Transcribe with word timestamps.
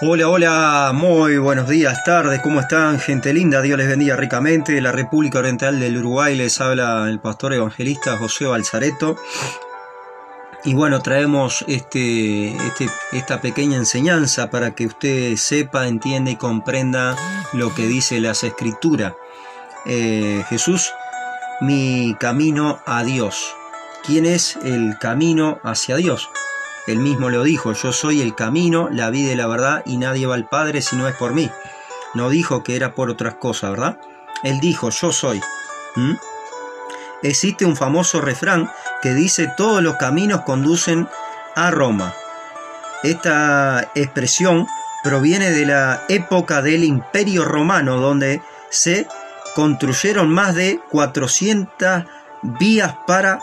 Hola, 0.00 0.28
hola, 0.28 0.92
muy 0.94 1.38
buenos 1.38 1.68
días, 1.68 2.04
tardes, 2.04 2.40
¿cómo 2.40 2.60
están? 2.60 3.00
Gente 3.00 3.32
linda, 3.34 3.60
Dios 3.62 3.76
les 3.76 3.88
bendiga 3.88 4.14
ricamente. 4.14 4.80
La 4.80 4.92
República 4.92 5.40
Oriental 5.40 5.80
del 5.80 5.96
Uruguay 5.96 6.36
les 6.36 6.60
habla 6.60 7.08
el 7.08 7.18
pastor 7.18 7.52
evangelista 7.52 8.16
José 8.16 8.46
Balzareto. 8.46 9.16
Y 10.62 10.74
bueno, 10.74 11.02
traemos 11.02 11.64
este, 11.66 12.50
este, 12.50 12.88
esta 13.10 13.40
pequeña 13.40 13.76
enseñanza 13.76 14.50
para 14.50 14.70
que 14.76 14.86
usted 14.86 15.34
sepa, 15.34 15.88
entienda 15.88 16.30
y 16.30 16.36
comprenda 16.36 17.16
lo 17.52 17.74
que 17.74 17.88
dice 17.88 18.20
las 18.20 18.44
escrituras. 18.44 19.14
Eh, 19.84 20.44
Jesús, 20.48 20.92
mi 21.60 22.14
camino 22.20 22.78
a 22.86 23.02
Dios. 23.02 23.52
¿Quién 24.06 24.26
es 24.26 24.54
el 24.62 24.96
camino 25.00 25.58
hacia 25.64 25.96
Dios? 25.96 26.30
Él 26.88 27.00
mismo 27.00 27.28
lo 27.28 27.42
dijo, 27.42 27.74
yo 27.74 27.92
soy 27.92 28.22
el 28.22 28.34
camino, 28.34 28.88
la 28.90 29.10
vida 29.10 29.32
y 29.32 29.36
la 29.36 29.46
verdad, 29.46 29.82
y 29.84 29.98
nadie 29.98 30.26
va 30.26 30.34
al 30.34 30.48
Padre 30.48 30.80
si 30.80 30.96
no 30.96 31.06
es 31.06 31.14
por 31.14 31.34
mí. 31.34 31.50
No 32.14 32.30
dijo 32.30 32.62
que 32.62 32.76
era 32.76 32.94
por 32.94 33.10
otras 33.10 33.34
cosas, 33.34 33.72
¿verdad? 33.72 34.00
Él 34.42 34.58
dijo, 34.58 34.88
yo 34.88 35.12
soy. 35.12 35.38
¿Mm? 35.96 36.14
Existe 37.22 37.66
un 37.66 37.76
famoso 37.76 38.22
refrán 38.22 38.70
que 39.02 39.12
dice, 39.12 39.52
todos 39.54 39.82
los 39.82 39.96
caminos 39.96 40.42
conducen 40.46 41.06
a 41.54 41.70
Roma. 41.70 42.14
Esta 43.02 43.90
expresión 43.94 44.66
proviene 45.04 45.50
de 45.50 45.66
la 45.66 46.04
época 46.08 46.62
del 46.62 46.84
Imperio 46.84 47.44
Romano, 47.44 48.00
donde 48.00 48.40
se 48.70 49.06
construyeron 49.54 50.30
más 50.30 50.54
de 50.54 50.80
400 50.90 52.04
vías 52.42 52.94
para 53.06 53.40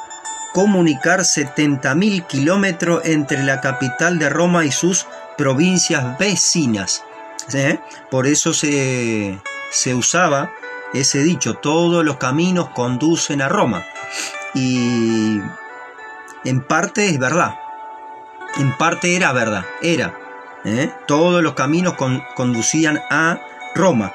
comunicar 0.55 1.19
70.000 1.19 2.27
kilómetros 2.27 3.03
entre 3.03 3.43
la 3.43 3.59
capital 3.59 4.17
de 4.19 4.29
Roma 4.29 4.63
y 4.63 4.71
sus 4.71 5.05
provincias 5.37 6.17
vecinas. 6.17 7.03
Por 8.09 8.25
eso 8.25 8.53
se, 8.53 9.37
se 9.69 9.93
usaba 9.93 10.53
ese 10.93 11.23
dicho, 11.23 11.55
todos 11.55 12.05
los 12.05 12.15
caminos 12.15 12.69
conducen 12.69 13.41
a 13.41 13.49
Roma. 13.49 13.83
Y 14.53 15.41
en 16.45 16.61
parte 16.61 17.09
es 17.09 17.19
verdad, 17.19 17.55
en 18.55 18.77
parte 18.77 19.17
era 19.17 19.33
verdad, 19.33 19.65
era. 19.81 20.17
¿eh? 20.63 20.89
Todos 21.05 21.43
los 21.43 21.55
caminos 21.55 21.95
conducían 22.33 23.01
a 23.09 23.41
Roma. 23.75 24.13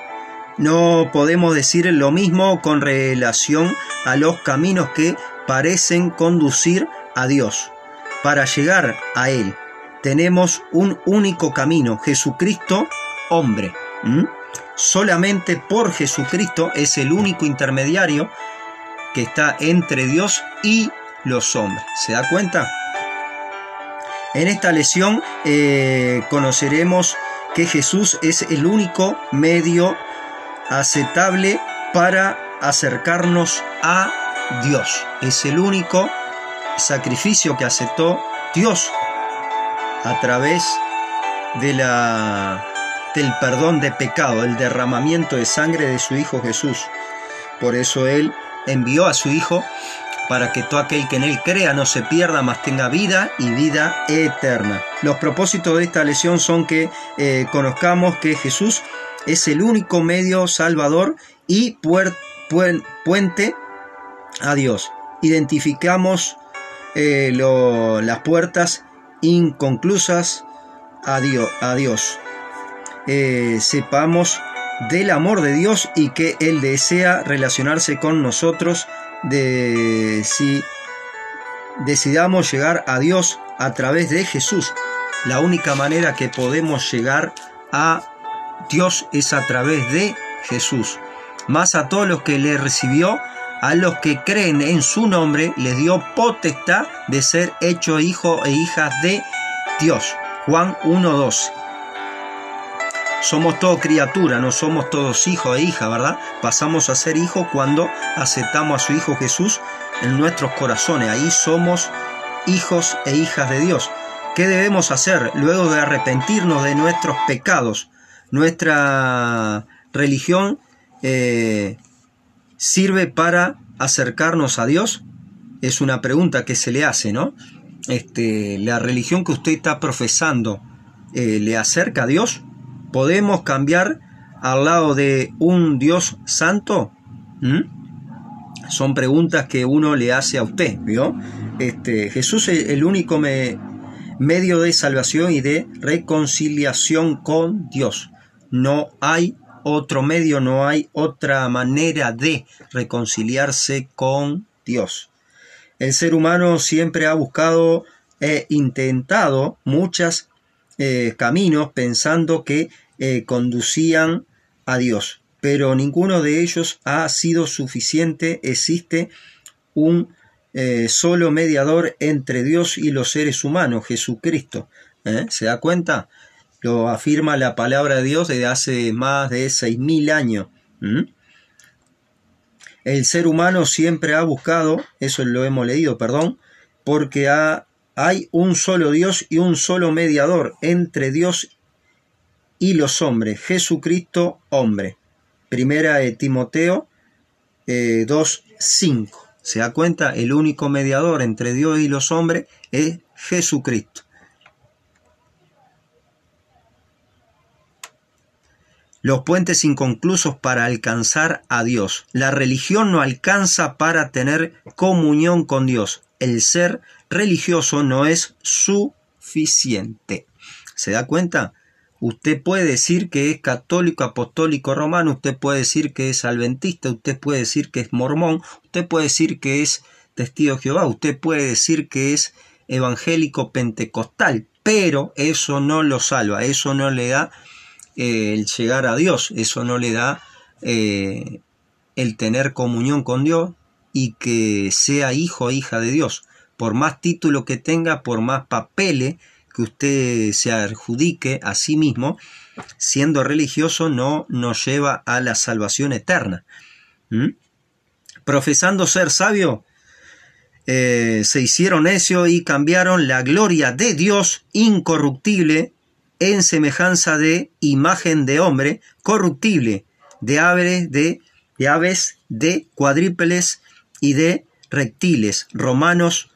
No 0.56 1.10
podemos 1.12 1.54
decir 1.54 1.84
lo 1.84 2.10
mismo 2.10 2.62
con 2.62 2.80
relación 2.80 3.70
a 4.06 4.16
los 4.16 4.38
caminos 4.40 4.88
que 4.94 5.16
parecen 5.50 6.10
conducir 6.10 6.88
a 7.16 7.26
Dios. 7.26 7.72
Para 8.22 8.44
llegar 8.44 8.96
a 9.16 9.30
Él 9.30 9.56
tenemos 10.00 10.62
un 10.70 11.00
único 11.06 11.52
camino, 11.52 11.98
Jesucristo 11.98 12.86
hombre. 13.30 13.72
Solamente 14.76 15.56
por 15.56 15.92
Jesucristo 15.92 16.70
es 16.76 16.98
el 16.98 17.10
único 17.10 17.46
intermediario 17.46 18.30
que 19.12 19.22
está 19.22 19.56
entre 19.58 20.06
Dios 20.06 20.40
y 20.62 20.88
los 21.24 21.56
hombres. 21.56 21.82
¿Se 21.96 22.12
da 22.12 22.28
cuenta? 22.28 22.70
En 24.34 24.46
esta 24.46 24.70
lección 24.70 25.20
eh, 25.44 26.22
conoceremos 26.30 27.16
que 27.56 27.66
Jesús 27.66 28.20
es 28.22 28.42
el 28.42 28.66
único 28.66 29.18
medio 29.32 29.96
aceptable 30.68 31.60
para 31.92 32.38
acercarnos 32.60 33.64
a 33.82 34.12
Dios. 34.62 35.06
Es 35.20 35.44
el 35.44 35.58
único 35.58 36.10
sacrificio 36.76 37.56
que 37.56 37.64
aceptó 37.64 38.20
Dios 38.54 38.90
a 40.04 40.18
través 40.20 40.64
de 41.60 41.74
la, 41.74 42.64
del 43.14 43.32
perdón 43.40 43.80
de 43.80 43.92
pecado, 43.92 44.44
el 44.44 44.56
derramamiento 44.56 45.36
de 45.36 45.46
sangre 45.46 45.86
de 45.86 45.98
su 45.98 46.14
Hijo 46.14 46.40
Jesús. 46.40 46.86
Por 47.60 47.74
eso 47.74 48.06
Él 48.06 48.32
envió 48.66 49.06
a 49.06 49.14
su 49.14 49.28
Hijo 49.30 49.64
para 50.28 50.52
que 50.52 50.62
todo 50.62 50.80
aquel 50.80 51.08
que 51.08 51.16
en 51.16 51.24
Él 51.24 51.40
crea 51.44 51.74
no 51.74 51.84
se 51.86 52.02
pierda, 52.02 52.40
mas 52.42 52.62
tenga 52.62 52.88
vida 52.88 53.32
y 53.38 53.50
vida 53.50 54.04
eterna. 54.08 54.80
Los 55.02 55.16
propósitos 55.16 55.76
de 55.76 55.84
esta 55.84 56.04
lección 56.04 56.38
son 56.38 56.66
que 56.66 56.88
eh, 57.18 57.46
conozcamos 57.50 58.16
que 58.16 58.36
Jesús 58.36 58.82
es 59.26 59.48
el 59.48 59.60
único 59.60 60.02
medio 60.02 60.46
salvador 60.46 61.16
y 61.46 61.78
puente 63.04 63.54
a 64.42 64.54
Dios. 64.54 64.92
Identificamos 65.22 66.36
eh, 66.94 67.30
las 67.32 68.18
puertas 68.20 68.84
inconclusas 69.20 70.44
a 71.04 71.20
Dios. 71.20 72.18
Eh, 73.06 73.58
sepamos 73.60 74.40
del 74.88 75.10
amor 75.10 75.42
de 75.42 75.52
Dios 75.52 75.90
y 75.94 76.10
que 76.10 76.36
Él 76.40 76.60
desea 76.60 77.22
relacionarse 77.22 77.98
con 77.98 78.22
nosotros 78.22 78.86
de 79.22 80.22
si 80.24 80.62
decidamos 81.84 82.50
llegar 82.50 82.84
a 82.86 82.98
Dios 82.98 83.38
a 83.58 83.74
través 83.74 84.10
de 84.10 84.24
Jesús. 84.24 84.72
La 85.26 85.40
única 85.40 85.74
manera 85.74 86.14
que 86.14 86.28
podemos 86.28 86.90
llegar 86.90 87.34
a 87.72 88.02
Dios 88.70 89.06
es 89.12 89.32
a 89.32 89.46
través 89.46 89.92
de 89.92 90.14
Jesús. 90.44 90.98
Más 91.46 91.74
a 91.74 91.88
todos 91.88 92.08
los 92.08 92.22
que 92.22 92.38
le 92.38 92.56
recibió, 92.56 93.18
a 93.60 93.74
los 93.74 93.98
que 93.98 94.22
creen 94.24 94.62
en 94.62 94.82
su 94.82 95.06
nombre 95.06 95.52
les 95.56 95.76
dio 95.76 96.02
potestad 96.14 96.86
de 97.08 97.22
ser 97.22 97.52
hecho 97.60 98.00
hijo 98.00 98.44
e 98.44 98.50
hijas 98.50 98.92
de 99.02 99.22
Dios. 99.80 100.16
Juan 100.46 100.76
1.12. 100.84 101.52
Somos 103.22 103.58
todos 103.58 103.80
criatura, 103.80 104.38
no 104.38 104.50
somos 104.50 104.88
todos 104.88 105.26
hijos 105.26 105.58
e 105.58 105.62
hijas, 105.62 105.90
¿verdad? 105.90 106.18
Pasamos 106.40 106.88
a 106.88 106.94
ser 106.94 107.18
hijos 107.18 107.46
cuando 107.52 107.90
aceptamos 108.16 108.82
a 108.82 108.86
su 108.86 108.94
Hijo 108.94 109.14
Jesús 109.16 109.60
en 110.00 110.18
nuestros 110.18 110.52
corazones. 110.52 111.10
Ahí 111.10 111.30
somos 111.30 111.90
hijos 112.46 112.96
e 113.04 113.14
hijas 113.14 113.50
de 113.50 113.60
Dios. 113.60 113.90
¿Qué 114.34 114.46
debemos 114.46 114.90
hacer 114.90 115.32
luego 115.34 115.70
de 115.70 115.80
arrepentirnos 115.80 116.64
de 116.64 116.74
nuestros 116.74 117.16
pecados? 117.26 117.90
Nuestra 118.30 119.66
religión 119.92 120.58
eh, 121.02 121.76
sirve 122.60 123.06
para 123.06 123.58
acercarnos 123.78 124.58
a 124.58 124.66
Dios? 124.66 125.02
Es 125.62 125.80
una 125.80 126.02
pregunta 126.02 126.44
que 126.44 126.54
se 126.54 126.70
le 126.70 126.84
hace, 126.84 127.12
¿no? 127.12 127.34
Este, 127.88 128.58
la 128.58 128.78
religión 128.78 129.24
que 129.24 129.32
usted 129.32 129.52
está 129.52 129.80
profesando 129.80 130.60
eh, 131.14 131.40
le 131.40 131.56
acerca 131.56 132.02
a 132.02 132.06
Dios. 132.06 132.42
¿Podemos 132.92 133.42
cambiar 133.42 134.00
al 134.42 134.66
lado 134.66 134.94
de 134.94 135.32
un 135.38 135.78
Dios 135.78 136.18
santo? 136.26 136.92
¿Mm? 137.40 138.68
Son 138.68 138.92
preguntas 138.92 139.46
que 139.46 139.64
uno 139.64 139.96
le 139.96 140.12
hace 140.12 140.36
a 140.36 140.42
usted, 140.42 140.78
¿vio? 140.80 141.16
Este, 141.58 142.10
Jesús 142.10 142.48
es 142.48 142.68
el 142.68 142.84
único 142.84 143.18
medio 144.18 144.60
de 144.60 144.72
salvación 144.74 145.32
y 145.32 145.40
de 145.40 145.66
reconciliación 145.80 147.16
con 147.16 147.70
Dios. 147.70 148.10
No 148.50 148.88
hay 149.00 149.36
otro 149.64 150.02
medio, 150.02 150.40
no 150.40 150.66
hay 150.66 150.88
otra 150.92 151.48
manera 151.48 152.12
de 152.12 152.46
reconciliarse 152.72 153.88
con 153.94 154.46
Dios. 154.64 155.10
El 155.78 155.92
ser 155.94 156.14
humano 156.14 156.58
siempre 156.58 157.06
ha 157.06 157.14
buscado 157.14 157.84
e 158.20 158.46
intentado 158.50 159.58
muchos 159.64 160.28
eh, 160.78 161.14
caminos 161.16 161.72
pensando 161.72 162.44
que 162.44 162.70
eh, 162.98 163.24
conducían 163.24 164.26
a 164.66 164.78
Dios, 164.78 165.22
pero 165.40 165.74
ninguno 165.74 166.22
de 166.22 166.40
ellos 166.42 166.80
ha 166.84 167.08
sido 167.08 167.46
suficiente. 167.46 168.40
Existe 168.42 169.08
un 169.74 170.14
eh, 170.52 170.88
solo 170.88 171.30
mediador 171.30 171.96
entre 171.98 172.44
Dios 172.44 172.76
y 172.76 172.90
los 172.90 173.10
seres 173.10 173.44
humanos, 173.44 173.86
Jesucristo. 173.86 174.68
¿Se 175.30 175.46
da 175.46 175.60
cuenta? 175.60 176.10
Lo 176.60 176.88
afirma 176.88 177.36
la 177.36 177.54
palabra 177.54 177.96
de 177.96 178.02
Dios 178.02 178.28
desde 178.28 178.46
hace 178.46 178.92
más 178.92 179.30
de 179.30 179.48
seis 179.50 179.78
mil 179.78 180.10
años. 180.10 180.48
El 182.84 183.04
ser 183.04 183.26
humano 183.26 183.66
siempre 183.66 184.14
ha 184.14 184.22
buscado, 184.22 184.82
eso 185.00 185.24
lo 185.24 185.44
hemos 185.44 185.66
leído, 185.66 185.98
perdón, 185.98 186.38
porque 186.84 187.28
hay 187.94 188.28
un 188.30 188.56
solo 188.56 188.90
Dios 188.90 189.26
y 189.28 189.38
un 189.38 189.56
solo 189.56 189.92
mediador 189.92 190.54
entre 190.62 191.10
Dios 191.10 191.58
y 192.58 192.74
los 192.74 193.02
hombres, 193.02 193.40
Jesucristo 193.40 194.40
hombre. 194.50 194.96
Primera 195.48 195.96
de 195.96 196.12
Timoteo 196.12 196.88
2.5. 197.66 199.08
Eh, 199.08 199.10
¿Se 199.42 199.58
da 199.58 199.72
cuenta? 199.72 200.14
El 200.14 200.32
único 200.32 200.68
mediador 200.68 201.22
entre 201.22 201.54
Dios 201.54 201.80
y 201.80 201.88
los 201.88 202.12
hombres 202.12 202.46
es 202.70 203.00
Jesucristo. 203.16 204.02
Los 209.02 209.22
puentes 209.22 209.64
inconclusos 209.64 210.36
para 210.36 210.66
alcanzar 210.66 211.42
a 211.48 211.64
Dios. 211.64 212.06
La 212.12 212.30
religión 212.30 212.92
no 212.92 213.00
alcanza 213.00 213.76
para 213.76 214.10
tener 214.10 214.54
comunión 214.76 215.44
con 215.44 215.66
Dios. 215.66 216.02
El 216.18 216.42
ser 216.42 216.80
religioso 217.08 217.82
no 217.82 218.06
es 218.06 218.36
suficiente. 218.42 220.26
¿Se 220.74 220.90
da 220.90 221.06
cuenta? 221.06 221.54
Usted 221.98 222.42
puede 222.42 222.64
decir 222.64 223.10
que 223.10 223.30
es 223.30 223.40
católico, 223.40 224.04
apostólico, 224.04 224.74
romano, 224.74 225.12
usted 225.12 225.36
puede 225.36 225.58
decir 225.58 225.92
que 225.92 226.08
es 226.08 226.24
adventista, 226.24 226.90
usted 226.90 227.18
puede 227.18 227.40
decir 227.40 227.70
que 227.70 227.80
es 227.80 227.92
mormón, 227.92 228.40
usted 228.64 228.88
puede 228.88 229.04
decir 229.04 229.38
que 229.38 229.60
es 229.60 229.82
testigo 230.14 230.56
de 230.56 230.62
Jehová, 230.62 230.86
usted 230.86 231.18
puede 231.18 231.46
decir 231.46 231.90
que 231.90 232.14
es 232.14 232.32
evangélico 232.68 233.52
pentecostal, 233.52 234.46
pero 234.62 235.12
eso 235.16 235.60
no 235.60 235.82
lo 235.82 236.00
salva, 236.00 236.44
eso 236.44 236.72
no 236.72 236.90
le 236.90 237.08
da 237.08 237.32
eh, 238.00 238.32
el 238.32 238.46
llegar 238.46 238.86
a 238.86 238.96
Dios, 238.96 239.30
eso 239.36 239.62
no 239.62 239.76
le 239.76 239.92
da 239.92 240.22
eh, 240.62 241.42
el 241.96 242.16
tener 242.16 242.54
comunión 242.54 243.02
con 243.02 243.24
Dios 243.24 243.50
y 243.92 244.14
que 244.14 244.70
sea 244.72 245.12
hijo 245.12 245.44
o 245.44 245.50
hija 245.50 245.80
de 245.80 245.90
Dios. 245.90 246.24
Por 246.56 246.72
más 246.72 247.02
título 247.02 247.44
que 247.44 247.58
tenga, 247.58 248.02
por 248.02 248.22
más 248.22 248.46
papeles 248.46 249.16
que 249.54 249.60
usted 249.60 250.32
se 250.32 250.50
adjudique 250.50 251.40
a 251.42 251.54
sí 251.54 251.76
mismo, 251.76 252.18
siendo 252.78 253.22
religioso 253.22 253.90
no 253.90 254.24
nos 254.30 254.64
lleva 254.64 255.02
a 255.04 255.20
la 255.20 255.34
salvación 255.34 255.92
eterna. 255.92 256.46
¿Mm? 257.10 257.32
Profesando 258.24 258.86
ser 258.86 259.10
sabio, 259.10 259.62
eh, 260.66 261.20
se 261.24 261.42
hicieron 261.42 261.82
necio 261.82 262.26
y 262.26 262.44
cambiaron 262.44 263.08
la 263.08 263.20
gloria 263.20 263.72
de 263.72 263.92
Dios 263.92 264.46
incorruptible 264.52 265.74
en 266.20 266.42
semejanza 266.42 267.18
de 267.18 267.50
imagen 267.60 268.26
de 268.26 268.40
hombre 268.40 268.80
corruptible, 269.02 269.84
de 270.20 270.38
aves, 270.38 270.90
de, 270.90 271.20
de 271.58 271.68
aves, 271.68 272.18
de 272.28 272.68
cuadrípeles 272.74 273.62
y 274.00 274.12
de 274.12 274.46
reptiles. 274.70 275.48
Romanos 275.52 276.30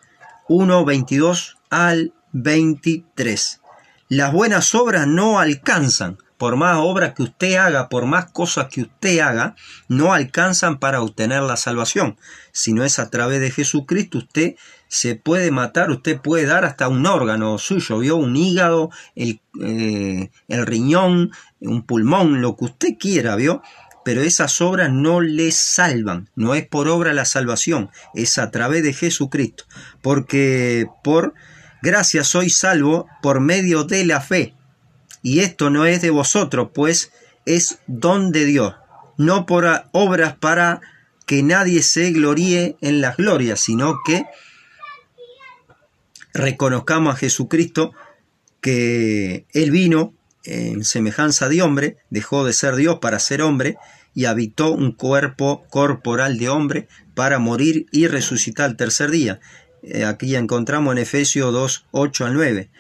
1, 0.49 0.85
22 0.85 1.59
al 1.71 2.13
23. 2.33 3.61
Las 4.09 4.33
buenas 4.33 4.75
obras 4.75 5.07
no 5.07 5.39
alcanzan, 5.39 6.19
por 6.45 6.57
más 6.57 6.77
obras 6.79 7.15
que 7.15 7.23
usted 7.23 7.55
haga, 7.55 7.89
por 7.89 8.05
más 8.05 8.27
cosas 8.27 8.67
que 8.71 8.83
usted 8.83 9.21
haga, 9.21 9.57
no 9.89 10.13
alcanzan 10.13 10.79
para 10.79 11.01
obtener 11.01 11.43
la 11.43 11.57
salvación. 11.57 12.19
Si 12.53 12.75
no 12.75 12.85
es 12.85 12.99
a 12.99 13.09
través 13.09 13.41
de 13.41 13.51
Jesucristo, 13.51 14.19
usted 14.19 14.57
se 14.87 15.15
puede 15.15 15.51
matar, 15.51 15.91
usted 15.91 16.21
puede 16.21 16.45
dar 16.45 16.67
hasta 16.67 16.89
un 16.89 17.07
órgano 17.07 17.57
suyo, 17.57 17.99
vio 17.99 18.17
un 18.17 18.37
hígado, 18.37 18.91
el, 19.15 19.41
eh, 19.63 20.31
el 20.49 20.67
riñón, 20.67 21.33
un 21.61 21.81
pulmón, 21.87 22.43
lo 22.43 22.59
que 22.59 22.67
usted 22.67 22.89
quiera, 23.01 23.37
vio. 23.37 23.63
Pero 24.05 24.21
esas 24.21 24.61
obras 24.61 24.93
no 24.93 25.23
le 25.23 25.51
salvan, 25.51 26.29
no 26.35 26.55
es 26.55 26.69
por 26.69 26.89
obra 26.89 27.15
la 27.15 27.25
salvación, 27.25 27.89
es 28.13 28.37
a 28.37 28.51
través 28.51 28.83
de 28.83 28.93
Jesucristo. 28.93 29.65
Porque 30.03 30.89
por 31.03 31.33
gracia 31.81 32.23
soy 32.23 32.51
salvo 32.51 33.07
por 33.23 33.41
medio 33.41 33.85
de 33.85 34.05
la 34.05 34.21
fe. 34.21 34.54
Y 35.25 35.41
esto 35.41 35.71
no 35.71 35.87
es 35.87 36.03
de 36.03 36.11
vosotros, 36.11 36.69
pues 36.75 37.11
es 37.47 37.79
don 37.87 38.31
de 38.31 38.45
Dios, 38.45 38.75
no 39.17 39.47
por 39.47 39.67
obras 39.93 40.37
para 40.37 40.83
que 41.25 41.43
nadie 41.43 41.83
se 41.83 42.13
gloríe 42.13 42.77
en 42.83 43.01
las 43.01 43.17
glorias, 43.17 43.59
sino 43.59 43.97
que 44.05 44.27
reconozcamos 46.35 47.15
a 47.15 47.17
Jesucristo 47.17 47.93
que 48.61 49.47
Él 49.55 49.71
vino 49.71 50.13
en 50.45 50.85
semejanza 50.85 51.49
de 51.49 51.63
hombre, 51.63 51.97
dejó 52.11 52.45
de 52.45 52.53
ser 52.53 52.77
Dios 52.77 52.99
para 52.99 53.19
ser 53.19 53.41
hombre, 53.41 53.79
y 54.13 54.27
habitó 54.27 54.73
un 54.73 54.93
cuerpo 54.93 55.65
corporal 55.71 56.37
de 56.37 56.51
hombre 56.51 56.87
para 57.15 57.39
morir 57.39 57.87
y 57.93 58.09
resucitar 58.09 58.69
el 58.69 58.77
tercer 58.77 59.11
día. 59.11 59.41
Eh, 59.83 60.05
aquí 60.05 60.37
encontramos 60.37 60.93
en 60.93 60.99
Efesios 60.99 61.51
2, 61.51 61.87
8 61.93 62.27
al 62.27 62.35
9. 62.35 62.71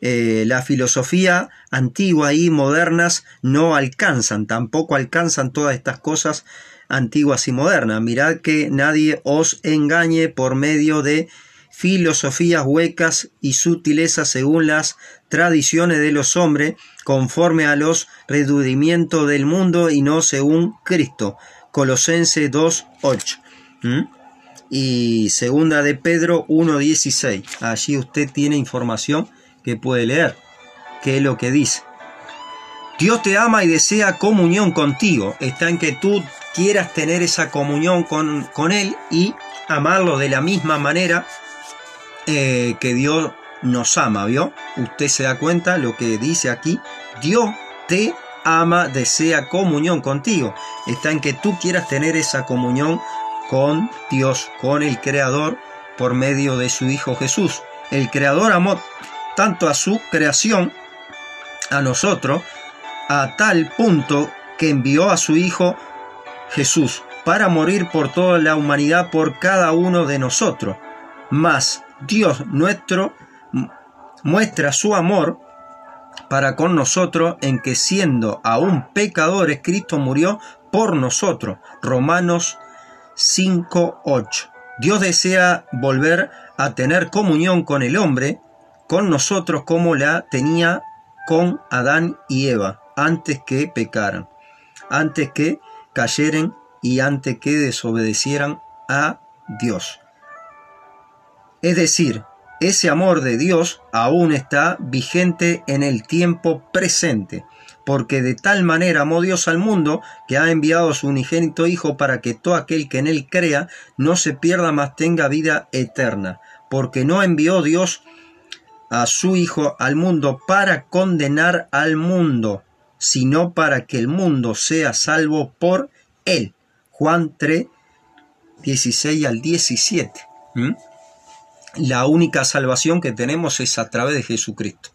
Eh, 0.00 0.44
la 0.46 0.62
filosofía 0.62 1.50
antigua 1.70 2.32
y 2.32 2.48
modernas 2.48 3.24
no 3.42 3.76
alcanzan, 3.76 4.46
tampoco 4.46 4.94
alcanzan 4.96 5.52
todas 5.52 5.74
estas 5.74 6.00
cosas 6.00 6.44
antiguas 6.88 7.48
y 7.48 7.52
modernas. 7.52 8.00
Mirad 8.00 8.38
que 8.38 8.70
nadie 8.70 9.20
os 9.24 9.60
engañe 9.62 10.28
por 10.28 10.54
medio 10.54 11.02
de 11.02 11.28
filosofías 11.70 12.64
huecas 12.66 13.30
y 13.40 13.54
sutilezas 13.54 14.28
según 14.28 14.66
las 14.66 14.96
tradiciones 15.28 15.98
de 15.98 16.12
los 16.12 16.36
hombres, 16.36 16.74
conforme 17.04 17.66
a 17.66 17.76
los 17.76 18.08
redudimientos 18.26 19.28
del 19.28 19.46
mundo 19.46 19.90
y 19.90 20.02
no 20.02 20.22
según 20.22 20.74
Cristo. 20.84 21.36
Colosense 21.72 22.50
2.8 22.50 23.38
y 24.70 25.28
segunda 25.30 25.82
de 25.82 25.94
Pedro 25.94 26.46
1.16. 26.48 27.44
Allí 27.60 27.96
usted 27.96 28.30
tiene 28.30 28.56
información 28.56 29.28
que 29.62 29.76
puede 29.76 30.06
leer. 30.06 30.36
¿Qué 31.02 31.16
es 31.16 31.22
lo 31.22 31.36
que 31.36 31.50
dice? 31.50 31.82
Dios 32.98 33.22
te 33.22 33.38
ama 33.38 33.64
y 33.64 33.68
desea 33.68 34.18
comunión 34.18 34.72
contigo. 34.72 35.34
Está 35.40 35.68
en 35.68 35.78
que 35.78 35.92
tú 35.92 36.22
quieras 36.54 36.92
tener 36.92 37.22
esa 37.22 37.50
comunión 37.50 38.02
con, 38.02 38.44
con 38.52 38.72
Él 38.72 38.96
y 39.10 39.34
amarlo 39.68 40.18
de 40.18 40.28
la 40.28 40.40
misma 40.40 40.78
manera 40.78 41.26
eh, 42.26 42.76
que 42.78 42.94
Dios 42.94 43.32
nos 43.62 43.96
ama, 43.96 44.26
¿vio? 44.26 44.52
Usted 44.76 45.08
se 45.08 45.22
da 45.22 45.38
cuenta 45.38 45.78
lo 45.78 45.96
que 45.96 46.18
dice 46.18 46.50
aquí. 46.50 46.78
Dios 47.22 47.50
te 47.88 48.14
ama, 48.44 48.88
desea 48.88 49.48
comunión 49.48 50.00
contigo. 50.00 50.54
Está 50.86 51.10
en 51.10 51.20
que 51.20 51.32
tú 51.32 51.58
quieras 51.58 51.88
tener 51.88 52.16
esa 52.16 52.44
comunión 52.44 53.00
con 53.48 53.90
Dios, 54.10 54.50
con 54.60 54.82
el 54.82 55.00
Creador, 55.00 55.58
por 55.96 56.14
medio 56.14 56.56
de 56.56 56.68
su 56.68 56.86
Hijo 56.86 57.16
Jesús. 57.16 57.62
El 57.90 58.10
Creador 58.10 58.52
amó 58.52 58.80
tanto 59.40 59.70
a 59.70 59.74
su 59.74 59.98
creación, 60.10 60.70
a 61.70 61.80
nosotros, 61.80 62.42
a 63.08 63.36
tal 63.38 63.72
punto 63.74 64.30
que 64.58 64.68
envió 64.68 65.08
a 65.08 65.16
su 65.16 65.34
Hijo 65.34 65.76
Jesús 66.50 67.02
para 67.24 67.48
morir 67.48 67.88
por 67.90 68.12
toda 68.12 68.38
la 68.38 68.54
humanidad, 68.54 69.08
por 69.10 69.38
cada 69.38 69.72
uno 69.72 70.04
de 70.04 70.18
nosotros. 70.18 70.76
Mas 71.30 71.82
Dios 72.02 72.44
nuestro 72.48 73.14
muestra 74.24 74.72
su 74.72 74.94
amor 74.94 75.38
para 76.28 76.54
con 76.54 76.74
nosotros 76.74 77.36
en 77.40 77.60
que 77.60 77.76
siendo 77.76 78.42
aún 78.44 78.92
pecadores, 78.92 79.60
Cristo 79.62 79.98
murió 79.98 80.38
por 80.70 80.94
nosotros. 80.96 81.56
Romanos 81.80 82.58
5.8. 83.16 84.50
Dios 84.80 85.00
desea 85.00 85.64
volver 85.72 86.30
a 86.58 86.74
tener 86.74 87.08
comunión 87.08 87.64
con 87.64 87.82
el 87.82 87.96
hombre, 87.96 88.42
con 88.90 89.08
nosotros 89.08 89.62
como 89.62 89.94
la 89.94 90.26
tenía 90.32 90.82
con 91.28 91.60
Adán 91.70 92.18
y 92.28 92.48
Eva, 92.48 92.82
antes 92.96 93.40
que 93.46 93.68
pecaran, 93.68 94.28
antes 94.90 95.30
que 95.30 95.60
cayeren 95.92 96.54
y 96.82 96.98
antes 96.98 97.38
que 97.38 97.52
desobedecieran 97.52 98.60
a 98.88 99.20
Dios. 99.60 100.00
Es 101.62 101.76
decir, 101.76 102.24
ese 102.58 102.90
amor 102.90 103.20
de 103.20 103.38
Dios 103.38 103.80
aún 103.92 104.32
está 104.32 104.76
vigente 104.80 105.62
en 105.68 105.84
el 105.84 106.02
tiempo 106.02 106.64
presente 106.72 107.44
porque 107.86 108.22
de 108.22 108.34
tal 108.34 108.64
manera 108.64 109.02
amó 109.02 109.20
Dios 109.20 109.46
al 109.46 109.58
mundo 109.58 110.02
que 110.26 110.36
ha 110.36 110.50
enviado 110.50 110.90
a 110.90 110.94
su 110.94 111.06
unigénito 111.06 111.68
Hijo 111.68 111.96
para 111.96 112.20
que 112.20 112.34
todo 112.34 112.56
aquel 112.56 112.88
que 112.88 112.98
en 112.98 113.06
él 113.06 113.28
crea 113.30 113.68
no 113.96 114.16
se 114.16 114.34
pierda, 114.34 114.72
mas 114.72 114.96
tenga 114.96 115.28
vida 115.28 115.68
eterna, 115.70 116.40
porque 116.68 117.04
no 117.04 117.22
envió 117.22 117.62
Dios 117.62 118.02
a 118.90 119.06
su 119.06 119.36
Hijo 119.36 119.76
al 119.78 119.96
mundo 119.96 120.40
para 120.46 120.84
condenar 120.86 121.68
al 121.70 121.96
mundo, 121.96 122.64
sino 122.98 123.54
para 123.54 123.86
que 123.86 123.98
el 123.98 124.08
mundo 124.08 124.54
sea 124.54 124.92
salvo 124.92 125.52
por 125.58 125.90
él. 126.24 126.54
Juan 126.90 127.34
3, 127.38 127.66
16 128.62 129.26
al 129.26 129.40
17. 129.40 130.20
¿Mm? 130.56 130.72
La 131.76 132.04
única 132.06 132.44
salvación 132.44 133.00
que 133.00 133.12
tenemos 133.12 133.60
es 133.60 133.78
a 133.78 133.88
través 133.90 134.14
de 134.16 134.24
Jesucristo. 134.24 134.90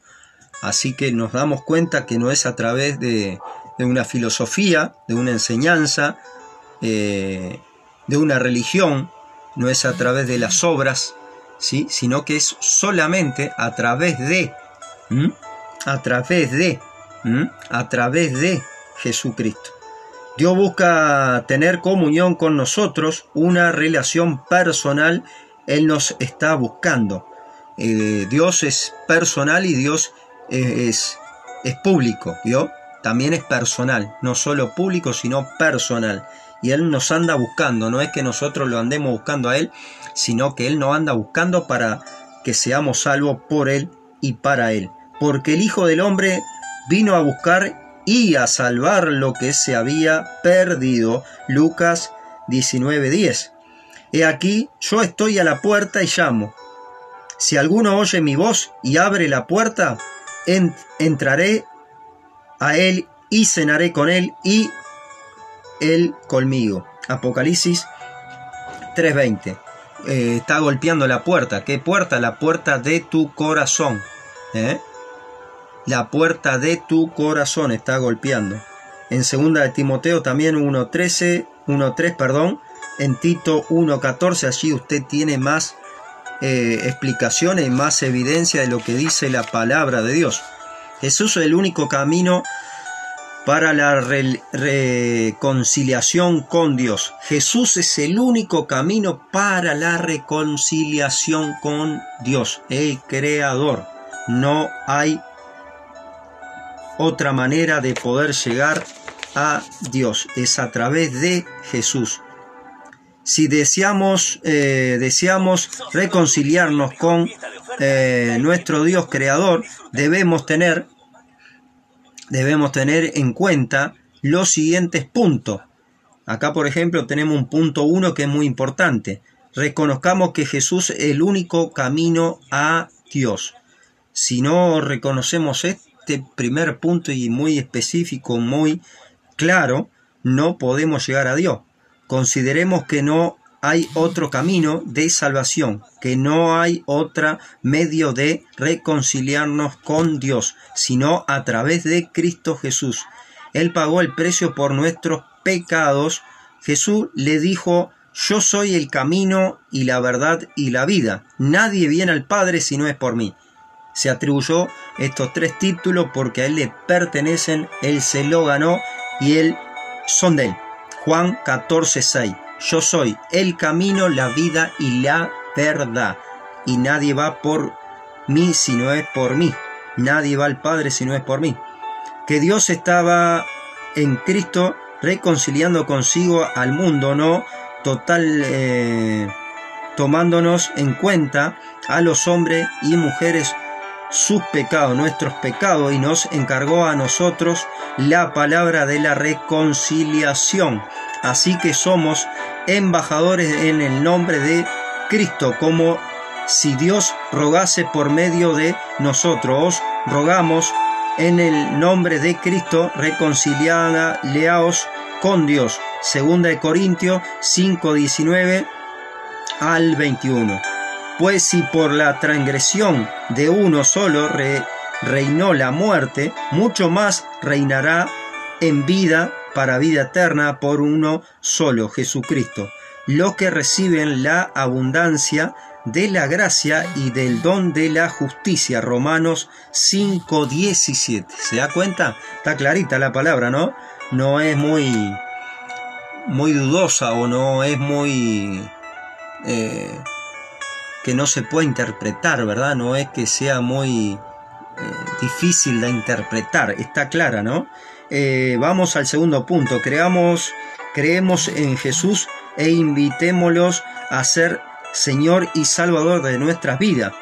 Así 0.61 0.93
que 0.93 1.11
nos 1.11 1.31
damos 1.31 1.63
cuenta 1.63 2.05
que 2.05 2.17
no 2.17 2.31
es 2.31 2.45
a 2.45 2.55
través 2.55 2.99
de, 2.99 3.39
una 3.79 4.03
filosofía, 4.03 4.93
de 5.07 5.15
una 5.15 5.31
enseñanza, 5.31 6.17
eh, 6.81 7.59
de 8.07 8.17
una 8.17 8.39
religión, 8.39 9.09
no 9.55 9.69
es 9.69 9.85
a 9.85 9.93
través 9.93 10.27
de 10.27 10.37
las 10.37 10.63
obras, 10.63 11.15
¿sí? 11.57 11.87
sino 11.89 12.25
que 12.25 12.37
es 12.37 12.55
solamente 12.59 13.51
a 13.57 13.75
través 13.75 14.19
de, 14.19 14.53
a 15.85 16.01
través 16.01 16.51
de, 16.51 16.79
a 17.69 17.89
través 17.89 18.39
de 18.39 18.61
Jesucristo. 18.97 19.71
Dios 20.37 20.55
busca 20.55 21.45
tener 21.47 21.79
comunión 21.79 22.35
con 22.35 22.57
nosotros, 22.57 23.27
una 23.33 23.71
relación 23.71 24.43
personal, 24.45 25.23
Él 25.65 25.87
nos 25.87 26.17
está 26.19 26.55
buscando. 26.55 27.25
Eh, 27.77 28.27
Dios 28.29 28.63
es 28.63 28.93
personal 29.07 29.65
y 29.65 29.73
Dios 29.73 30.13
es, 30.49 31.17
es 31.63 31.75
público, 31.83 32.35
¿vio? 32.43 32.69
También 33.01 33.33
es 33.33 33.43
personal, 33.43 34.15
no 34.21 34.35
solo 34.35 34.73
público, 34.73 35.13
sino 35.13 35.47
personal. 35.57 36.27
Y 36.61 36.71
Él 36.71 36.89
nos 36.89 37.11
anda 37.11 37.35
buscando, 37.35 37.91
no 37.91 38.01
es 38.01 38.09
que 38.11 38.23
nosotros 38.23 38.67
lo 38.67 38.79
andemos 38.79 39.11
buscando 39.11 39.49
a 39.49 39.57
Él, 39.57 39.71
sino 40.13 40.55
que 40.55 40.67
Él 40.67 40.79
nos 40.79 40.95
anda 40.95 41.13
buscando 41.13 41.67
para 41.67 42.01
que 42.43 42.53
seamos 42.53 43.01
salvos 43.01 43.37
por 43.49 43.69
Él 43.69 43.89
y 44.21 44.33
para 44.33 44.71
Él. 44.71 44.89
Porque 45.19 45.53
el 45.53 45.61
Hijo 45.61 45.87
del 45.87 46.01
Hombre 46.01 46.41
vino 46.89 47.15
a 47.15 47.21
buscar 47.21 48.01
y 48.05 48.35
a 48.35 48.47
salvar 48.47 49.07
lo 49.07 49.33
que 49.33 49.53
se 49.53 49.75
había 49.75 50.25
perdido. 50.43 51.23
Lucas 51.47 52.11
19:10. 52.47 53.51
He 54.11 54.25
aquí, 54.25 54.69
yo 54.79 55.01
estoy 55.01 55.39
a 55.39 55.43
la 55.43 55.61
puerta 55.61 56.03
y 56.03 56.07
llamo. 56.15 56.53
Si 57.37 57.57
alguno 57.57 57.97
oye 57.97 58.21
mi 58.21 58.35
voz 58.35 58.71
y 58.81 58.97
abre 58.97 59.27
la 59.27 59.45
puerta, 59.45 59.97
entraré 60.99 61.65
a 62.59 62.77
él 62.77 63.07
y 63.29 63.45
cenaré 63.45 63.91
con 63.91 64.09
él 64.09 64.33
y 64.43 64.69
él 65.79 66.15
conmigo. 66.27 66.85
Apocalipsis 67.07 67.85
3:20. 68.95 69.57
Eh, 70.07 70.37
está 70.37 70.59
golpeando 70.59 71.07
la 71.07 71.23
puerta. 71.23 71.63
¿Qué 71.63 71.79
puerta? 71.79 72.19
La 72.19 72.39
puerta 72.39 72.79
de 72.79 72.99
tu 72.99 73.33
corazón. 73.33 74.01
¿eh? 74.53 74.79
La 75.85 76.09
puerta 76.09 76.57
de 76.57 76.77
tu 76.77 77.13
corazón 77.13 77.71
está 77.71 77.97
golpeando. 77.97 78.61
En 79.09 79.23
segunda 79.23 79.61
de 79.61 79.69
Timoteo 79.69 80.21
también 80.21 80.55
1.13, 80.55 81.47
1.3, 81.67 82.15
perdón. 82.15 82.59
En 82.97 83.15
Tito 83.15 83.63
1.14, 83.67 84.47
allí 84.47 84.73
usted 84.73 85.03
tiene 85.03 85.37
más 85.37 85.75
eh, 86.41 86.81
explicaciones 86.85 87.67
y 87.67 87.69
más 87.69 88.01
evidencia 88.03 88.61
de 88.61 88.67
lo 88.67 88.79
que 88.79 88.93
dice 88.93 89.29
la 89.29 89.43
palabra 89.43 90.01
de 90.01 90.13
Dios. 90.13 90.41
Jesús 91.01 91.37
es 91.37 91.45
el 91.45 91.53
único 91.53 91.87
camino 91.87 92.43
para 93.45 93.73
la 93.73 94.01
reconciliación 94.01 96.41
con 96.41 96.75
Dios. 96.75 97.13
Jesús 97.23 97.77
es 97.77 97.97
el 97.99 98.19
único 98.19 98.67
camino 98.67 99.29
para 99.31 99.73
la 99.75 99.97
reconciliación 99.97 101.53
con 101.61 102.01
Dios, 102.23 102.61
el 102.69 102.99
Creador. 103.07 103.85
No 104.27 104.67
hay 104.87 105.21
otra 106.97 107.31
manera 107.33 107.81
de 107.81 107.93
poder 107.93 108.33
llegar 108.33 108.83
a 109.35 109.61
Dios, 109.91 110.27
es 110.35 110.57
a 110.59 110.71
través 110.71 111.21
de 111.21 111.45
Jesús. 111.69 112.21
Si 113.23 113.47
deseamos, 113.47 114.39
eh, 114.43 114.97
deseamos 114.99 115.69
reconciliarnos 115.93 116.93
con 116.93 117.29
eh, 117.79 118.37
nuestro 118.39 118.83
Dios 118.83 119.07
creador, 119.09 119.65
debemos 119.91 120.45
tener 120.45 120.87
debemos 122.29 122.71
tener 122.71 123.11
en 123.15 123.33
cuenta 123.33 123.95
los 124.21 124.49
siguientes 124.49 125.05
puntos. 125.05 125.61
Acá, 126.25 126.53
por 126.53 126.67
ejemplo, 126.67 127.05
tenemos 127.05 127.37
un 127.37 127.47
punto 127.47 127.83
1 127.83 128.13
que 128.13 128.23
es 128.23 128.29
muy 128.29 128.45
importante. 128.45 129.21
Reconozcamos 129.53 130.33
que 130.33 130.45
Jesús 130.45 130.89
es 130.89 131.11
el 131.11 131.21
único 131.21 131.71
camino 131.71 132.39
a 132.51 132.89
Dios. 133.11 133.53
Si 134.11 134.41
no 134.41 134.81
reconocemos 134.81 135.65
este 135.65 136.25
primer 136.35 136.79
punto 136.79 137.11
y 137.11 137.29
muy 137.29 137.57
específico, 137.57 138.39
muy 138.39 138.81
claro, 139.35 139.89
no 140.23 140.57
podemos 140.57 141.05
llegar 141.07 141.27
a 141.27 141.35
Dios. 141.35 141.59
Consideremos 142.07 142.85
que 142.85 143.03
no 143.03 143.37
hay 143.61 143.89
otro 143.93 144.29
camino 144.29 144.81
de 144.85 145.09
salvación, 145.09 145.83
que 146.01 146.15
no 146.17 146.59
hay 146.59 146.83
otro 146.85 147.39
medio 147.61 148.13
de 148.13 148.45
reconciliarnos 148.57 149.77
con 149.77 150.19
Dios, 150.19 150.55
sino 150.75 151.25
a 151.27 151.43
través 151.43 151.83
de 151.83 152.09
Cristo 152.11 152.55
Jesús. 152.55 153.05
Él 153.53 153.73
pagó 153.73 154.01
el 154.01 154.13
precio 154.13 154.53
por 154.53 154.73
nuestros 154.73 155.23
pecados. 155.43 156.21
Jesús 156.61 157.07
le 157.15 157.39
dijo, 157.39 157.91
yo 158.13 158.41
soy 158.41 158.75
el 158.75 158.89
camino 158.89 159.59
y 159.71 159.83
la 159.83 159.99
verdad 159.99 160.47
y 160.55 160.71
la 160.71 160.85
vida. 160.85 161.23
Nadie 161.37 161.87
viene 161.87 162.11
al 162.11 162.25
Padre 162.25 162.61
si 162.61 162.77
no 162.77 162.87
es 162.87 162.95
por 162.95 163.15
mí. 163.15 163.35
Se 163.93 164.09
atribuyó 164.09 164.67
estos 164.97 165.33
tres 165.33 165.57
títulos 165.57 166.07
porque 166.13 166.41
a 166.41 166.45
él 166.47 166.55
le 166.55 166.73
pertenecen, 166.87 167.69
él 167.81 168.01
se 168.01 168.23
lo 168.23 168.45
ganó 168.45 168.79
y 169.21 169.37
él 169.37 169.57
son 170.05 170.35
de 170.35 170.45
él. 170.47 170.55
Juan 171.05 171.39
14, 171.45 172.01
6. 172.01 172.33
Yo 172.59 172.81
soy 172.81 173.17
el 173.31 173.57
camino, 173.57 174.09
la 174.09 174.29
vida 174.29 174.71
y 174.79 175.01
la 175.01 175.31
verdad. 175.55 176.17
Y 176.65 176.77
nadie 176.77 177.13
va 177.13 177.41
por 177.41 177.73
mí 178.27 178.53
si 178.53 178.73
no 178.73 178.91
es 178.91 179.05
por 179.13 179.35
mí. 179.35 179.53
Nadie 179.97 180.37
va 180.37 180.45
al 180.45 180.59
Padre 180.61 180.91
si 180.91 181.05
no 181.05 181.15
es 181.15 181.21
por 181.21 181.39
mí. 181.39 181.55
Que 182.27 182.39
Dios 182.39 182.69
estaba 182.69 183.45
en 183.95 184.15
Cristo 184.17 184.75
reconciliando 185.01 185.85
consigo 185.85 186.47
al 186.55 186.73
mundo, 186.73 187.15
no 187.15 187.45
total 187.83 188.41
eh, 188.43 189.27
tomándonos 189.95 190.71
en 190.75 190.93
cuenta 190.93 191.55
a 191.87 192.01
los 192.01 192.27
hombres 192.27 192.67
y 192.81 192.97
mujeres 192.97 193.55
sus 194.09 194.41
pecados, 194.51 194.95
nuestros 194.95 195.33
pecados, 195.35 195.93
y 195.93 195.99
nos 195.99 196.27
encargó 196.31 196.85
a 196.85 196.95
nosotros 196.95 197.67
la 197.97 198.33
palabra 198.33 198.85
de 198.85 198.99
la 198.99 199.13
reconciliación. 199.13 200.81
Así 201.25 201.57
que 201.57 201.73
somos 201.73 202.27
embajadores 202.67 203.51
en 203.63 203.81
el 203.81 204.03
nombre 204.03 204.39
de 204.39 204.63
Cristo, 205.09 205.55
como 205.59 205.97
si 206.45 206.75
Dios 206.75 207.15
rogase 207.31 207.83
por 207.91 208.11
medio 208.11 208.53
de 208.53 208.75
nosotros. 208.99 209.81
rogamos 210.05 210.71
en 211.17 211.39
el 211.39 211.79
nombre 211.79 212.19
de 212.19 212.35
Cristo, 212.37 212.91
reconciliada, 212.93 214.19
leaos 214.21 214.87
con 215.19 215.47
Dios. 215.47 215.79
Segunda 216.03 216.49
de 216.49 216.59
Corintios 216.59 217.23
5, 217.39 217.93
19 217.95 218.67
al 219.61 219.95
21. 219.95 220.61
Pues 221.17 221.43
si 221.43 221.63
por 221.63 221.91
la 221.91 222.19
transgresión 222.19 223.09
de 223.29 223.49
uno 223.49 223.83
solo 223.83 224.29
reinó 225.01 225.55
la 225.55 225.71
muerte, 225.71 226.33
mucho 226.51 226.91
más 226.91 227.25
reinará 227.41 228.07
en 228.61 228.85
vida 228.85 229.31
para 229.55 229.79
vida 229.79 230.03
eterna 230.03 230.59
por 230.59 230.81
uno 230.81 231.23
solo, 231.39 231.89
Jesucristo, 231.89 232.69
los 233.07 233.35
que 233.35 233.49
reciben 233.49 234.21
la 234.21 234.51
abundancia 234.53 235.55
de 235.85 236.09
la 236.09 236.27
gracia 236.27 236.85
y 236.95 237.11
del 237.11 237.41
don 237.41 237.73
de 237.73 237.89
la 237.89 238.09
justicia. 238.09 238.81
Romanos 238.81 239.49
5:17. 239.71 241.25
¿Se 241.35 241.55
da 241.55 241.69
cuenta? 241.69 242.15
Está 242.37 242.55
clarita 242.57 242.99
la 242.99 243.11
palabra, 243.11 243.49
¿no? 243.49 243.75
No 244.11 244.39
es 244.39 244.57
muy, 244.57 244.93
muy 246.27 246.53
dudosa 246.53 247.13
o 247.13 247.27
no 247.27 247.63
es 247.63 247.79
muy... 247.79 248.69
Eh, 249.45 249.99
que 251.03 251.13
no 251.13 251.27
se 251.27 251.43
puede 251.43 251.67
interpretar, 251.67 252.43
¿verdad? 252.45 252.75
No 252.75 252.95
es 252.95 253.07
que 253.09 253.27
sea 253.27 253.61
muy 253.61 254.13
eh, 254.13 254.91
difícil 255.21 255.79
de 255.79 255.89
interpretar, 255.89 256.71
está 256.71 257.09
clara, 257.09 257.43
¿no? 257.43 257.67
Eh, 258.09 258.57
vamos 258.59 258.95
al 258.95 259.07
segundo 259.07 259.45
punto. 259.45 259.81
Creamos, 259.81 260.51
creemos 260.93 261.47
en 261.47 261.77
Jesús 261.77 262.27
e 262.57 262.69
invitémoslos 262.69 263.83
a 264.09 264.23
ser 264.23 264.61
Señor 264.93 265.49
y 265.53 265.65
Salvador 265.65 266.21
de 266.21 266.37
nuestras 266.37 266.79
vidas. 266.79 267.13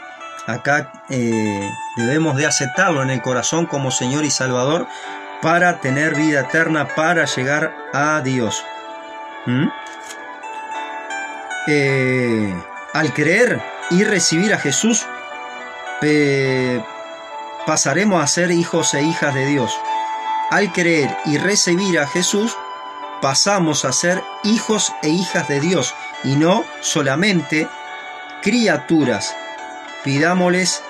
Acá 0.46 0.92
eh, 1.10 1.70
debemos 1.96 2.36
de 2.36 2.46
aceptarlo 2.46 3.02
en 3.02 3.10
el 3.10 3.22
corazón 3.22 3.66
como 3.66 3.92
Señor 3.92 4.26
y 4.26 4.30
Salvador 4.30 4.88
para 5.42 5.80
tener 5.80 6.16
vida 6.16 6.42
eterna, 6.42 6.88
para 6.96 7.26
llegar 7.26 7.74
a 7.94 8.22
Dios. 8.22 8.64
¿Mm? 9.46 9.68
Eh, 11.68 12.54
al 12.94 13.14
creer 13.14 13.62
y 13.90 14.04
recibir 14.04 14.54
a 14.54 14.58
Jesús, 14.58 15.06
pasaremos 17.66 18.22
a 18.22 18.28
ser 18.28 18.52
hijos 18.52 18.94
e 18.94 19.02
hijas 19.02 19.34
de 19.34 19.46
Dios. 19.46 19.74
Al 20.50 20.72
creer 20.72 21.16
y 21.26 21.38
recibir 21.38 22.00
a 22.00 22.08
Jesús, 22.08 22.56
pasamos 23.22 23.86
a 23.86 23.94
ser 23.94 24.24
hijos 24.44 24.94
e 25.02 25.10
hijas 25.10 25.48
de 25.48 25.60
Dios 25.60 25.96
y 26.24 26.36
no 26.36 26.66
solamente 26.82 27.68
criaturas. 28.42 29.36
Pidámosles, 30.04 30.84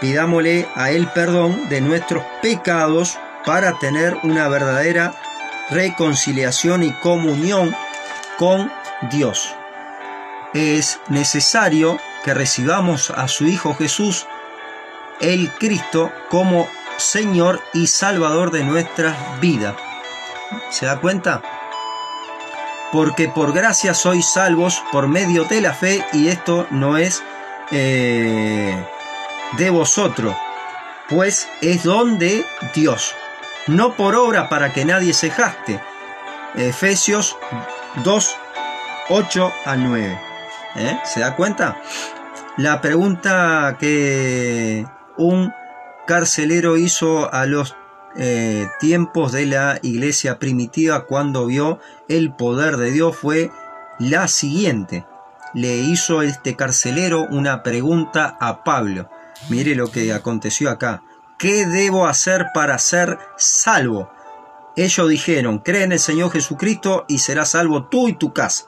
pidámosle 0.00 0.68
a 0.74 0.90
Él 0.90 1.08
perdón 1.08 1.68
de 1.68 1.80
nuestros 1.80 2.24
pecados 2.40 3.18
para 3.44 3.78
tener 3.78 4.16
una 4.22 4.48
verdadera 4.48 5.14
reconciliación 5.70 6.82
y 6.82 6.92
comunión 6.92 7.74
con 8.38 8.72
Dios. 9.10 9.54
Es 10.54 11.00
necesario 11.08 11.98
que 12.24 12.34
recibamos 12.34 13.10
a 13.10 13.28
su 13.28 13.46
Hijo 13.46 13.74
Jesús, 13.74 14.26
el 15.20 15.52
Cristo, 15.54 16.12
como 16.28 16.68
Señor 16.98 17.60
y 17.72 17.86
Salvador 17.86 18.50
de 18.50 18.64
nuestras 18.64 19.16
vidas. 19.40 19.74
¿Se 20.70 20.86
da 20.86 21.00
cuenta? 21.00 21.42
Porque 22.92 23.28
por 23.28 23.52
gracia 23.52 23.94
sois 23.94 24.32
salvos 24.32 24.82
por 24.92 25.08
medio 25.08 25.44
de 25.44 25.60
la 25.60 25.74
fe 25.74 26.04
y 26.12 26.28
esto 26.28 26.66
no 26.70 26.96
es 26.96 27.22
eh, 27.70 28.76
de 29.58 29.70
vosotros, 29.70 30.34
pues 31.08 31.48
es 31.60 31.82
don 31.82 32.18
de 32.18 32.44
Dios, 32.74 33.14
no 33.66 33.94
por 33.94 34.14
obra 34.14 34.48
para 34.48 34.72
que 34.72 34.84
nadie 34.84 35.12
se 35.12 35.30
jaste. 35.30 35.80
Efesios 36.54 37.36
2, 38.04 38.36
8 39.08 39.52
al 39.64 39.84
9. 39.84 40.20
¿Eh? 40.76 41.00
¿Se 41.04 41.20
da 41.20 41.34
cuenta? 41.34 41.80
La 42.56 42.80
pregunta 42.80 43.76
que 43.78 44.86
un 45.16 45.52
carcelero 46.06 46.76
hizo 46.76 47.32
a 47.32 47.46
los 47.46 47.76
eh, 48.16 48.68
tiempos 48.80 49.32
de 49.32 49.46
la 49.46 49.78
iglesia 49.82 50.38
primitiva 50.38 51.04
cuando 51.04 51.46
vio 51.46 51.80
el 52.08 52.32
poder 52.32 52.78
de 52.78 52.90
Dios 52.90 53.16
fue 53.16 53.50
la 53.98 54.28
siguiente. 54.28 55.04
Le 55.52 55.76
hizo 55.76 56.22
este 56.22 56.56
carcelero 56.56 57.26
una 57.30 57.62
pregunta 57.62 58.36
a 58.40 58.64
Pablo. 58.64 59.10
Mire 59.50 59.74
lo 59.74 59.90
que 59.90 60.12
aconteció 60.12 60.70
acá. 60.70 61.02
¿Qué 61.38 61.66
debo 61.66 62.06
hacer 62.06 62.46
para 62.54 62.78
ser 62.78 63.18
salvo? 63.36 64.10
Ellos 64.76 65.08
dijeron, 65.08 65.58
cree 65.58 65.84
en 65.84 65.92
el 65.92 66.00
Señor 66.00 66.30
Jesucristo 66.30 67.04
y 67.08 67.18
serás 67.18 67.50
salvo 67.50 67.84
tú 67.84 68.08
y 68.08 68.14
tu 68.14 68.32
casa. 68.32 68.64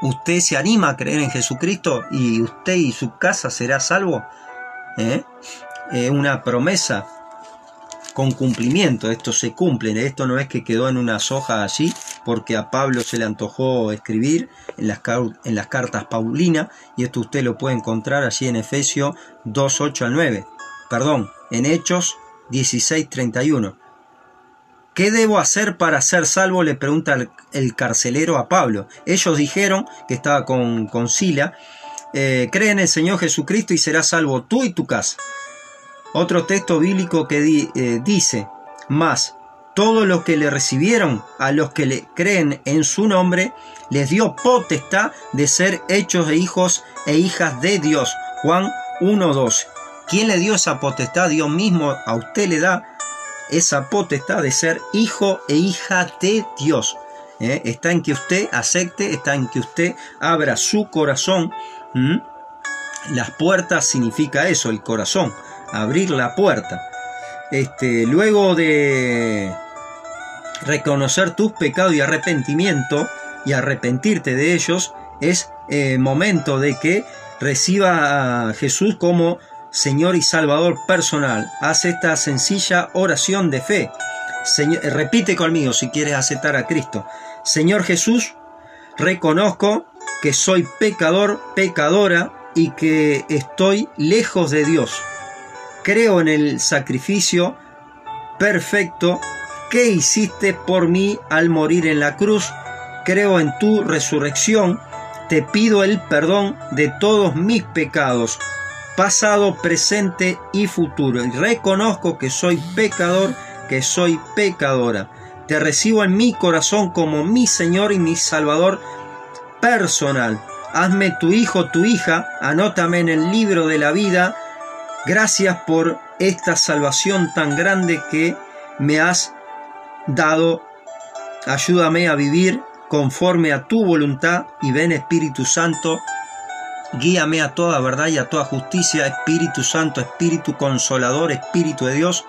¿Usted 0.00 0.40
se 0.40 0.56
anima 0.56 0.90
a 0.90 0.96
creer 0.96 1.20
en 1.20 1.30
Jesucristo 1.30 2.02
y 2.10 2.40
usted 2.42 2.74
y 2.74 2.92
su 2.92 3.16
casa 3.18 3.50
será 3.50 3.80
salvo? 3.80 4.24
¿Eh? 4.96 5.24
Eh, 5.92 6.10
una 6.10 6.42
promesa 6.42 7.06
con 8.12 8.32
cumplimiento, 8.32 9.10
esto 9.10 9.32
se 9.32 9.52
cumple, 9.52 10.04
esto 10.04 10.26
no 10.26 10.38
es 10.38 10.48
que 10.48 10.64
quedó 10.64 10.88
en 10.88 10.96
una 10.96 11.18
soja 11.18 11.62
allí 11.62 11.94
porque 12.24 12.56
a 12.56 12.70
Pablo 12.70 13.00
se 13.02 13.16
le 13.16 13.24
antojó 13.24 13.92
escribir 13.92 14.50
en 14.76 14.88
las, 14.88 15.66
cartas 15.68 16.06
Paulina 16.06 16.68
y 16.96 17.04
esto 17.04 17.20
usted 17.20 17.42
lo 17.42 17.56
puede 17.56 17.76
encontrar 17.76 18.24
allí 18.24 18.48
en 18.48 18.56
Efesios 18.56 19.14
2, 19.44 19.80
8 19.80 20.06
al 20.06 20.12
9, 20.12 20.46
perdón, 20.90 21.30
en 21.50 21.64
Hechos 21.64 22.16
16, 22.50 23.08
31. 23.08 23.78
¿Qué 24.94 25.10
debo 25.10 25.38
hacer 25.38 25.78
para 25.78 26.02
ser 26.02 26.26
salvo? 26.26 26.64
le 26.64 26.74
pregunta 26.74 27.16
el, 27.52 27.76
carcelero 27.76 28.36
a 28.36 28.48
Pablo. 28.48 28.88
Ellos 29.06 29.38
dijeron 29.38 29.86
que 30.08 30.14
estaba 30.14 30.44
con, 30.44 30.88
con 30.88 31.08
Sila, 31.08 31.54
eh, 32.14 32.48
cree 32.50 32.70
en 32.70 32.80
el 32.80 32.88
Señor 32.88 33.20
Jesucristo 33.20 33.72
y 33.74 33.78
serás 33.78 34.08
salvo 34.08 34.42
tú 34.42 34.64
y 34.64 34.70
tu 34.70 34.86
casa. 34.86 35.18
Otro 36.12 36.46
texto 36.46 36.78
bíblico 36.78 37.28
que 37.28 37.70
eh, 37.74 38.00
dice, 38.02 38.48
más 38.88 39.36
todos 39.78 40.08
los 40.08 40.24
que 40.24 40.36
le 40.36 40.50
recibieron, 40.50 41.22
a 41.38 41.52
los 41.52 41.70
que 41.72 41.86
le 41.86 42.08
creen 42.16 42.60
en 42.64 42.82
su 42.82 43.06
nombre, 43.06 43.52
les 43.90 44.10
dio 44.10 44.34
potestad 44.34 45.12
de 45.32 45.46
ser 45.46 45.82
hechos 45.88 46.26
de 46.26 46.36
hijos 46.36 46.82
e 47.06 47.14
hijas 47.14 47.60
de 47.60 47.78
Dios. 47.78 48.12
Juan 48.42 48.72
1.12. 49.00 49.66
¿Quién 50.08 50.26
le 50.26 50.38
dio 50.38 50.56
esa 50.56 50.80
potestad? 50.80 51.28
Dios 51.28 51.48
mismo 51.48 51.94
a 52.06 52.14
usted 52.16 52.48
le 52.48 52.58
da 52.58 52.96
esa 53.50 53.88
potestad 53.88 54.42
de 54.42 54.50
ser 54.50 54.80
hijo 54.92 55.40
e 55.48 55.54
hija 55.54 56.10
de 56.20 56.44
Dios. 56.58 56.96
¿eh? 57.38 57.62
Está 57.64 57.92
en 57.92 58.02
que 58.02 58.14
usted 58.14 58.48
acepte, 58.50 59.12
está 59.12 59.36
en 59.36 59.46
que 59.46 59.60
usted 59.60 59.94
abra 60.18 60.56
su 60.56 60.90
corazón. 60.90 61.52
Las 63.10 63.30
puertas 63.30 63.86
significa 63.86 64.48
eso, 64.48 64.70
el 64.70 64.82
corazón, 64.82 65.32
abrir 65.72 66.10
la 66.10 66.34
puerta. 66.34 66.82
Este, 67.50 68.06
luego 68.06 68.54
de 68.54 69.52
reconocer 70.62 71.30
tus 71.30 71.52
pecados 71.52 71.94
y 71.94 72.00
arrepentimiento 72.00 73.08
y 73.44 73.52
arrepentirte 73.52 74.34
de 74.34 74.54
ellos, 74.54 74.92
es 75.20 75.50
eh, 75.68 75.98
momento 75.98 76.58
de 76.58 76.78
que 76.78 77.04
reciba 77.40 78.48
a 78.48 78.54
Jesús 78.54 78.96
como 78.96 79.38
Señor 79.70 80.16
y 80.16 80.22
Salvador 80.22 80.78
personal. 80.86 81.50
Haz 81.60 81.84
esta 81.84 82.16
sencilla 82.16 82.90
oración 82.92 83.50
de 83.50 83.60
fe. 83.60 83.90
Eh, 84.58 84.90
repite 84.90 85.36
conmigo 85.36 85.72
si 85.72 85.90
quieres 85.90 86.14
aceptar 86.14 86.56
a 86.56 86.66
Cristo. 86.66 87.06
Señor 87.44 87.84
Jesús, 87.84 88.34
reconozco 88.96 89.86
que 90.22 90.32
soy 90.32 90.66
pecador, 90.80 91.40
pecadora 91.54 92.32
y 92.54 92.70
que 92.70 93.24
estoy 93.28 93.88
lejos 93.96 94.50
de 94.50 94.64
Dios. 94.64 95.00
Creo 95.88 96.20
en 96.20 96.28
el 96.28 96.60
sacrificio 96.60 97.56
perfecto 98.38 99.22
que 99.70 99.86
hiciste 99.86 100.52
por 100.52 100.86
mí 100.86 101.18
al 101.30 101.48
morir 101.48 101.86
en 101.86 101.98
la 101.98 102.14
cruz. 102.16 102.52
Creo 103.06 103.40
en 103.40 103.54
tu 103.58 103.82
resurrección. 103.82 104.78
Te 105.30 105.40
pido 105.40 105.84
el 105.84 105.98
perdón 105.98 106.58
de 106.72 106.92
todos 107.00 107.36
mis 107.36 107.62
pecados 107.62 108.38
pasado, 108.98 109.56
presente 109.62 110.38
y 110.52 110.66
futuro. 110.66 111.24
Y 111.24 111.30
reconozco 111.30 112.18
que 112.18 112.28
soy 112.28 112.58
pecador, 112.76 113.34
que 113.70 113.80
soy 113.80 114.20
pecadora. 114.36 115.08
Te 115.46 115.58
recibo 115.58 116.04
en 116.04 116.14
mi 116.18 116.34
corazón 116.34 116.90
como 116.90 117.24
mi 117.24 117.46
Señor 117.46 117.92
y 117.92 117.98
mi 117.98 118.14
Salvador 118.14 118.78
personal. 119.62 120.38
Hazme 120.74 121.16
tu 121.18 121.32
hijo, 121.32 121.70
tu 121.70 121.86
hija, 121.86 122.26
anótame 122.42 122.98
en 122.98 123.08
el 123.08 123.30
libro 123.30 123.66
de 123.66 123.78
la 123.78 123.90
vida. 123.90 124.36
Gracias 125.06 125.56
por 125.66 125.98
esta 126.18 126.56
salvación 126.56 127.32
tan 127.34 127.56
grande 127.56 128.00
que 128.10 128.36
me 128.78 129.00
has 129.00 129.32
dado. 130.06 130.62
Ayúdame 131.46 132.08
a 132.08 132.14
vivir 132.14 132.60
conforme 132.88 133.52
a 133.52 133.64
tu 133.64 133.84
voluntad 133.84 134.46
y 134.62 134.72
ven 134.72 134.92
Espíritu 134.92 135.44
Santo 135.44 136.00
Guíame 136.94 137.42
a 137.42 137.54
toda 137.54 137.80
verdad 137.80 138.06
y 138.08 138.16
a 138.16 138.30
toda 138.30 138.44
justicia, 138.44 139.06
Espíritu 139.06 139.62
Santo, 139.62 140.00
Espíritu 140.00 140.56
Consolador, 140.56 141.32
Espíritu 141.32 141.84
de 141.84 141.94
Dios. 141.94 142.24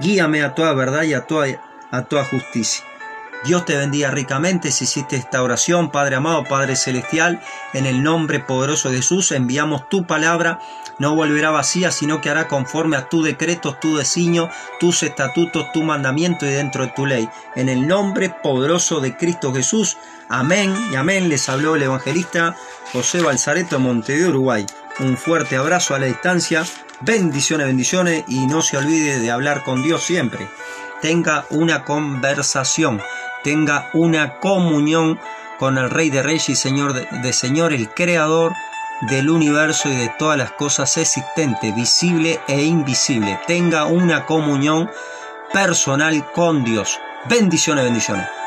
Guíame 0.00 0.42
a 0.42 0.54
toda 0.54 0.72
verdad 0.72 1.04
y 1.04 1.14
a 1.14 1.26
toda, 1.26 1.46
a 1.92 2.02
toda 2.02 2.24
justicia. 2.24 2.84
Dios 3.44 3.64
te 3.64 3.74
bendiga 3.74 4.10
ricamente 4.10 4.70
si 4.70 4.84
hiciste 4.84 5.16
esta 5.16 5.42
oración, 5.42 5.90
Padre 5.90 6.16
amado, 6.16 6.44
Padre 6.44 6.76
celestial, 6.76 7.40
en 7.72 7.86
el 7.86 8.02
nombre 8.02 8.38
poderoso 8.40 8.90
de 8.90 8.96
Jesús 8.96 9.32
enviamos 9.32 9.88
tu 9.88 10.04
palabra, 10.04 10.60
no 10.98 11.14
volverá 11.14 11.50
vacía, 11.50 11.90
sino 11.90 12.20
que 12.20 12.28
hará 12.28 12.48
conforme 12.48 12.98
a 12.98 13.08
tu 13.08 13.22
decreto, 13.22 13.74
tu 13.80 13.96
designio, 13.96 14.50
tus 14.78 15.02
estatutos, 15.02 15.72
tu 15.72 15.82
mandamiento 15.82 16.44
y 16.44 16.50
dentro 16.50 16.84
de 16.84 16.92
tu 16.92 17.06
ley. 17.06 17.30
En 17.56 17.70
el 17.70 17.88
nombre 17.88 18.28
poderoso 18.28 19.00
de 19.00 19.16
Cristo 19.16 19.54
Jesús, 19.54 19.96
amén 20.28 20.76
y 20.92 20.96
amén. 20.96 21.30
Les 21.30 21.48
habló 21.48 21.76
el 21.76 21.82
evangelista 21.82 22.54
José 22.92 23.22
Balzareto 23.22 23.76
de 23.76 23.82
Montevideo, 23.82 24.28
Uruguay. 24.28 24.66
Un 24.98 25.16
fuerte 25.16 25.56
abrazo 25.56 25.94
a 25.94 25.98
la 25.98 26.04
distancia, 26.04 26.66
bendiciones, 27.00 27.66
bendiciones 27.66 28.24
y 28.28 28.46
no 28.46 28.60
se 28.60 28.76
olvide 28.76 29.18
de 29.18 29.30
hablar 29.30 29.64
con 29.64 29.82
Dios 29.82 30.02
siempre. 30.02 30.46
Tenga 31.00 31.46
una 31.48 31.86
conversación 31.86 33.00
tenga 33.42 33.90
una 33.92 34.38
comunión 34.38 35.18
con 35.58 35.78
el 35.78 35.90
Rey 35.90 36.10
de 36.10 36.22
Reyes 36.22 36.48
y 36.48 36.56
Señor 36.56 36.94
de, 36.94 37.32
Señor, 37.32 37.72
el 37.72 37.90
Creador 37.90 38.52
del 39.02 39.30
universo 39.30 39.88
y 39.88 39.96
de 39.96 40.10
todas 40.18 40.38
las 40.38 40.52
cosas 40.52 40.96
existentes, 40.96 41.74
visible 41.74 42.40
e 42.48 42.62
invisible. 42.62 43.38
Tenga 43.46 43.84
una 43.84 44.26
comunión 44.26 44.90
personal 45.52 46.30
con 46.32 46.64
Dios. 46.64 46.98
Bendiciones, 47.28 47.84
bendiciones. 47.84 48.39